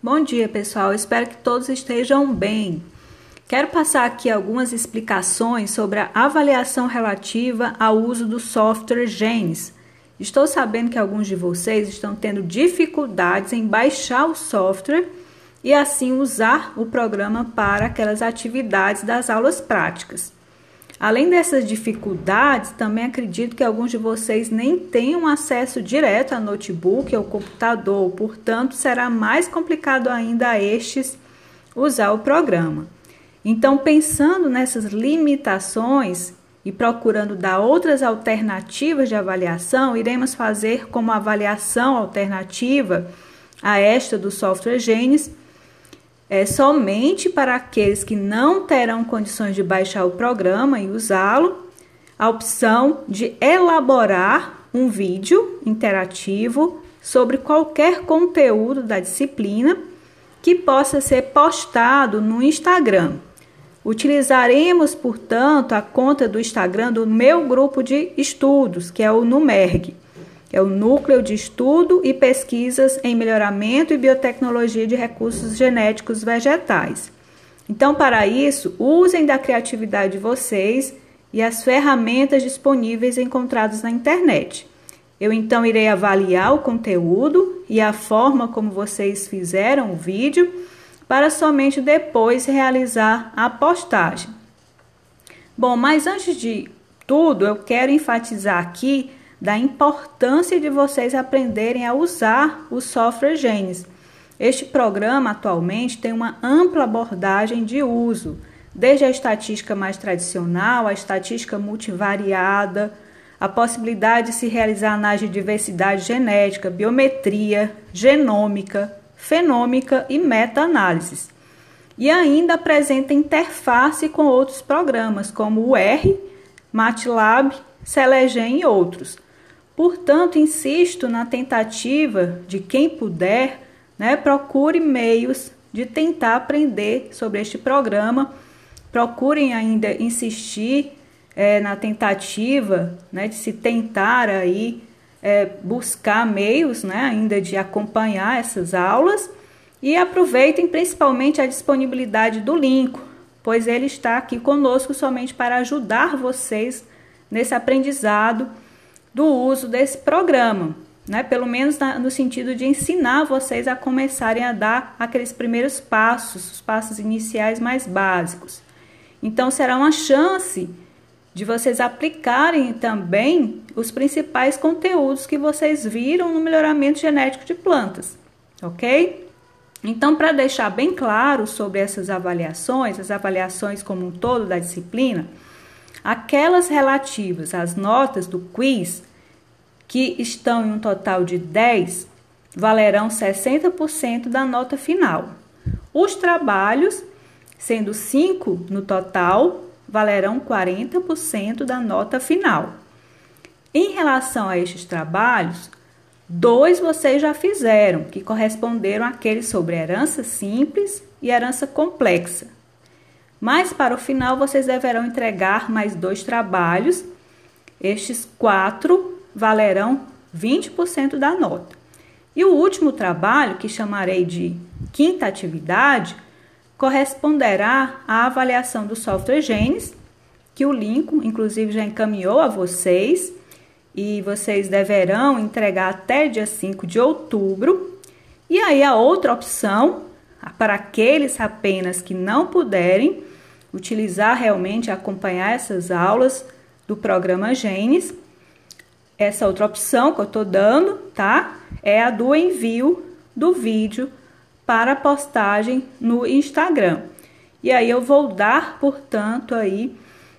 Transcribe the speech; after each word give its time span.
Bom 0.00 0.22
dia, 0.22 0.48
pessoal. 0.48 0.94
Espero 0.94 1.26
que 1.26 1.38
todos 1.38 1.68
estejam 1.68 2.32
bem. 2.32 2.80
Quero 3.48 3.66
passar 3.66 4.06
aqui 4.06 4.30
algumas 4.30 4.72
explicações 4.72 5.72
sobre 5.72 5.98
a 5.98 6.08
avaliação 6.14 6.86
relativa 6.86 7.74
ao 7.80 7.98
uso 7.98 8.24
do 8.24 8.38
software 8.38 9.08
Genes. 9.08 9.74
Estou 10.20 10.46
sabendo 10.46 10.88
que 10.88 10.98
alguns 10.98 11.26
de 11.26 11.34
vocês 11.34 11.88
estão 11.88 12.14
tendo 12.14 12.44
dificuldades 12.44 13.52
em 13.52 13.66
baixar 13.66 14.26
o 14.26 14.36
software 14.36 15.08
e 15.64 15.74
assim 15.74 16.12
usar 16.12 16.74
o 16.76 16.86
programa 16.86 17.46
para 17.56 17.86
aquelas 17.86 18.22
atividades 18.22 19.02
das 19.02 19.28
aulas 19.28 19.60
práticas. 19.60 20.32
Além 21.00 21.30
dessas 21.30 21.64
dificuldades, 21.64 22.72
também 22.72 23.04
acredito 23.04 23.54
que 23.54 23.62
alguns 23.62 23.90
de 23.90 23.96
vocês 23.96 24.50
nem 24.50 24.76
tenham 24.76 25.28
acesso 25.28 25.80
direto 25.80 26.32
a 26.32 26.40
notebook 26.40 27.14
ou 27.14 27.22
computador, 27.22 28.10
portanto, 28.10 28.74
será 28.74 29.08
mais 29.08 29.46
complicado 29.46 30.08
ainda 30.08 30.48
a 30.48 30.60
estes 30.60 31.16
usar 31.74 32.10
o 32.10 32.18
programa. 32.18 32.88
Então, 33.44 33.78
pensando 33.78 34.48
nessas 34.48 34.86
limitações 34.86 36.34
e 36.64 36.72
procurando 36.72 37.36
dar 37.36 37.60
outras 37.60 38.02
alternativas 38.02 39.08
de 39.08 39.14
avaliação, 39.14 39.96
iremos 39.96 40.34
fazer 40.34 40.88
como 40.88 41.12
avaliação 41.12 41.96
alternativa 41.96 43.06
a 43.62 43.78
esta 43.78 44.18
do 44.18 44.32
software 44.32 44.80
Genes 44.80 45.30
é 46.30 46.44
somente 46.44 47.28
para 47.28 47.54
aqueles 47.54 48.04
que 48.04 48.14
não 48.14 48.66
terão 48.66 49.02
condições 49.02 49.54
de 49.54 49.62
baixar 49.62 50.04
o 50.04 50.10
programa 50.10 50.78
e 50.80 50.88
usá-lo, 50.88 51.68
a 52.18 52.28
opção 52.28 53.00
de 53.08 53.34
elaborar 53.40 54.68
um 54.74 54.88
vídeo 54.88 55.60
interativo 55.64 56.82
sobre 57.00 57.38
qualquer 57.38 58.02
conteúdo 58.02 58.82
da 58.82 59.00
disciplina 59.00 59.78
que 60.42 60.54
possa 60.54 61.00
ser 61.00 61.22
postado 61.32 62.20
no 62.20 62.42
Instagram. 62.42 63.14
Utilizaremos, 63.84 64.94
portanto, 64.94 65.72
a 65.72 65.80
conta 65.80 66.28
do 66.28 66.38
Instagram 66.38 66.92
do 66.92 67.06
meu 67.06 67.46
grupo 67.48 67.82
de 67.82 68.12
estudos, 68.16 68.90
que 68.90 69.02
é 69.02 69.10
o 69.10 69.24
NUMERG 69.24 69.94
é 70.52 70.60
o 70.60 70.66
Núcleo 70.66 71.22
de 71.22 71.34
Estudo 71.34 72.00
e 72.02 72.14
Pesquisas 72.14 72.98
em 73.04 73.14
Melhoramento 73.14 73.92
e 73.92 73.98
Biotecnologia 73.98 74.86
de 74.86 74.96
Recursos 74.96 75.56
Genéticos 75.56 76.24
Vegetais. 76.24 77.12
Então, 77.68 77.94
para 77.94 78.26
isso, 78.26 78.74
usem 78.78 79.26
da 79.26 79.38
criatividade 79.38 80.12
de 80.12 80.18
vocês 80.18 80.94
e 81.32 81.42
as 81.42 81.62
ferramentas 81.62 82.42
disponíveis 82.42 83.18
encontradas 83.18 83.82
na 83.82 83.90
internet. 83.90 84.66
Eu 85.20 85.32
então 85.32 85.66
irei 85.66 85.88
avaliar 85.88 86.54
o 86.54 86.60
conteúdo 86.60 87.64
e 87.68 87.80
a 87.80 87.92
forma 87.92 88.48
como 88.48 88.70
vocês 88.70 89.28
fizeram 89.28 89.92
o 89.92 89.96
vídeo 89.96 90.50
para 91.06 91.28
somente 91.28 91.80
depois 91.80 92.46
realizar 92.46 93.32
a 93.36 93.50
postagem. 93.50 94.30
Bom, 95.56 95.76
mas 95.76 96.06
antes 96.06 96.36
de 96.36 96.70
tudo, 97.06 97.46
eu 97.46 97.56
quero 97.56 97.90
enfatizar 97.90 98.58
aqui 98.62 99.10
da 99.40 99.56
importância 99.56 100.58
de 100.58 100.68
vocês 100.68 101.14
aprenderem 101.14 101.86
a 101.86 101.94
usar 101.94 102.66
o 102.70 102.80
software 102.80 103.36
Genes. 103.36 103.86
Este 104.38 104.64
programa 104.64 105.30
atualmente 105.30 105.98
tem 105.98 106.12
uma 106.12 106.36
ampla 106.42 106.84
abordagem 106.84 107.64
de 107.64 107.82
uso, 107.82 108.38
desde 108.74 109.04
a 109.04 109.10
estatística 109.10 109.74
mais 109.74 109.96
tradicional, 109.96 110.86
a 110.86 110.92
estatística 110.92 111.58
multivariada, 111.58 112.92
a 113.40 113.48
possibilidade 113.48 114.28
de 114.28 114.34
se 114.34 114.48
realizar 114.48 114.92
análise 114.92 115.26
de 115.26 115.32
diversidade 115.32 116.04
genética, 116.04 116.70
biometria, 116.70 117.72
genômica, 117.92 118.92
fenômica 119.16 120.06
e 120.08 120.18
meta-análises. 120.18 121.28
E 121.96 122.10
ainda 122.10 122.54
apresenta 122.54 123.12
interface 123.12 124.08
com 124.08 124.26
outros 124.26 124.62
programas, 124.62 125.30
como 125.30 125.68
o 125.68 125.76
R, 125.76 126.18
MATLAB, 126.72 127.52
Selegen 127.84 128.60
e 128.60 128.64
outros. 128.64 129.18
Portanto, 129.78 130.40
insisto 130.40 131.08
na 131.08 131.24
tentativa 131.24 132.40
de 132.48 132.58
quem 132.58 132.90
puder, 132.90 133.60
né, 133.96 134.16
procure 134.16 134.80
meios 134.80 135.52
de 135.72 135.86
tentar 135.86 136.34
aprender 136.34 137.10
sobre 137.12 137.40
este 137.40 137.56
programa. 137.56 138.34
Procurem 138.90 139.54
ainda 139.54 139.92
insistir 140.02 140.98
é, 141.36 141.60
na 141.60 141.76
tentativa 141.76 142.98
né, 143.12 143.28
de 143.28 143.36
se 143.36 143.52
tentar 143.52 144.28
aí 144.28 144.82
é, 145.22 145.46
buscar 145.62 146.26
meios 146.26 146.82
né, 146.82 146.96
ainda 146.96 147.40
de 147.40 147.56
acompanhar 147.56 148.40
essas 148.40 148.74
aulas 148.74 149.30
e 149.80 149.96
aproveitem 149.96 150.66
principalmente 150.66 151.40
a 151.40 151.46
disponibilidade 151.46 152.40
do 152.40 152.56
link, 152.56 152.98
pois 153.44 153.68
ele 153.68 153.86
está 153.86 154.16
aqui 154.16 154.40
conosco 154.40 154.92
somente 154.92 155.32
para 155.32 155.58
ajudar 155.58 156.16
vocês 156.16 156.84
nesse 157.30 157.54
aprendizado 157.54 158.50
do 159.18 159.26
uso 159.26 159.66
desse 159.66 159.98
programa, 159.98 160.76
né? 161.08 161.24
Pelo 161.24 161.44
menos 161.44 161.76
na, 161.76 161.98
no 161.98 162.08
sentido 162.08 162.54
de 162.54 162.64
ensinar 162.64 163.24
vocês 163.24 163.66
a 163.66 163.74
começarem 163.74 164.44
a 164.44 164.52
dar 164.52 164.94
aqueles 164.96 165.32
primeiros 165.32 165.80
passos, 165.80 166.52
os 166.52 166.60
passos 166.60 167.00
iniciais 167.00 167.58
mais 167.58 167.84
básicos. 167.84 168.62
Então 169.20 169.50
será 169.50 169.76
uma 169.76 169.90
chance 169.90 170.70
de 171.34 171.44
vocês 171.44 171.80
aplicarem 171.80 172.72
também 172.74 173.60
os 173.74 173.90
principais 173.90 174.56
conteúdos 174.56 175.26
que 175.26 175.36
vocês 175.36 175.84
viram 175.84 176.32
no 176.32 176.40
melhoramento 176.40 177.00
genético 177.00 177.44
de 177.44 177.54
plantas, 177.54 178.16
ok? 178.62 179.26
Então, 179.82 180.14
para 180.14 180.30
deixar 180.30 180.70
bem 180.70 180.92
claro 180.92 181.44
sobre 181.44 181.80
essas 181.80 182.08
avaliações, 182.08 183.00
as 183.00 183.10
avaliações 183.10 183.82
como 183.82 184.06
um 184.06 184.10
todo 184.12 184.46
da 184.46 184.58
disciplina, 184.60 185.26
aquelas 186.04 186.68
relativas 186.68 187.52
às 187.54 187.74
notas 187.74 188.26
do 188.28 188.38
quiz 188.38 189.07
que 189.88 190.14
estão 190.18 190.64
em 190.64 190.72
um 190.72 190.78
total 190.78 191.24
de 191.24 191.38
10 191.38 192.06
valerão 192.54 193.08
60% 193.08 194.28
da 194.28 194.44
nota 194.44 194.76
final. 194.76 195.30
Os 195.94 196.14
trabalhos, 196.14 197.02
sendo 197.58 197.94
5 197.94 198.66
no 198.68 198.82
total, 198.82 199.64
valerão 199.88 200.38
40% 200.38 201.64
da 201.64 201.80
nota 201.80 202.20
final. 202.20 202.74
Em 203.72 203.92
relação 203.92 204.48
a 204.48 204.58
estes 204.58 204.84
trabalhos, 204.84 205.70
dois 206.28 206.78
vocês 206.78 207.22
já 207.22 207.32
fizeram, 207.32 208.04
que 208.04 208.22
corresponderam 208.22 209.06
àqueles 209.06 209.46
sobre 209.46 209.76
herança 209.76 210.22
simples 210.22 211.02
e 211.22 211.30
herança 211.30 211.66
complexa. 211.66 212.48
Mas 213.40 213.72
para 213.72 213.94
o 213.94 213.98
final 213.98 214.36
vocês 214.36 214.66
deverão 214.66 215.06
entregar 215.06 215.70
mais 215.70 215.94
dois 215.94 216.22
trabalhos. 216.22 217.04
Estes 217.80 218.28
quatro 218.36 219.17
valerão 219.38 220.00
20% 220.36 221.16
da 221.16 221.34
nota. 221.34 221.76
E 222.34 222.44
o 222.44 222.54
último 222.54 222.92
trabalho, 222.92 223.56
que 223.56 223.68
chamarei 223.68 224.24
de 224.24 224.56
quinta 224.92 225.26
atividade, 225.26 226.16
corresponderá 226.76 228.00
à 228.06 228.26
avaliação 228.26 228.86
do 228.86 228.94
software 228.94 229.40
Genes, 229.40 229.94
que 230.54 230.66
o 230.66 230.72
Lincoln, 230.72 231.22
inclusive, 231.22 231.72
já 231.72 231.84
encaminhou 231.84 232.40
a 232.40 232.48
vocês, 232.48 233.32
e 233.94 234.22
vocês 234.22 234.68
deverão 234.68 235.38
entregar 235.38 235.90
até 235.90 236.28
dia 236.28 236.46
5 236.46 236.86
de 236.86 237.00
outubro. 237.00 237.98
E 238.48 238.58
aí, 238.60 238.82
a 238.82 238.94
outra 238.94 239.32
opção, 239.32 240.02
para 240.56 240.74
aqueles 240.74 241.40
apenas 241.40 242.00
que 242.00 242.14
não 242.14 242.46
puderem 242.46 243.24
utilizar 243.74 244.36
realmente, 244.36 244.90
acompanhar 244.90 245.52
essas 245.52 245.90
aulas 245.90 246.44
do 246.86 246.96
programa 246.96 247.54
Genes, 247.54 248.14
essa 249.18 249.46
outra 249.46 249.66
opção 249.66 250.14
que 250.14 250.20
eu 250.20 250.24
estou 250.24 250.44
dando, 250.44 250.94
tá? 251.14 251.58
É 251.82 252.02
a 252.02 252.10
do 252.10 252.34
envio 252.34 253.04
do 253.34 253.52
vídeo 253.52 254.10
para 254.64 254.94
postagem 254.94 255.84
no 256.00 256.24
Instagram. 256.24 257.02
E 257.62 257.72
aí 257.72 257.90
eu 257.90 258.00
vou 258.00 258.28
dar, 258.28 258.78
portanto, 258.78 259.54
aí 259.54 259.96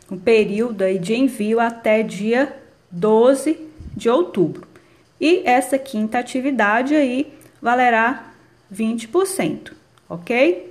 um 0.09 0.17
período 0.17 0.83
aí 0.83 0.97
de 0.97 1.13
envio 1.13 1.59
até 1.59 2.01
dia 2.01 2.55
12 2.89 3.59
de 3.95 4.09
outubro. 4.09 4.67
E 5.19 5.41
essa 5.45 5.77
quinta 5.77 6.17
atividade 6.17 6.95
aí 6.95 7.33
valerá 7.61 8.31
20%, 8.73 9.73
ok? 10.07 10.69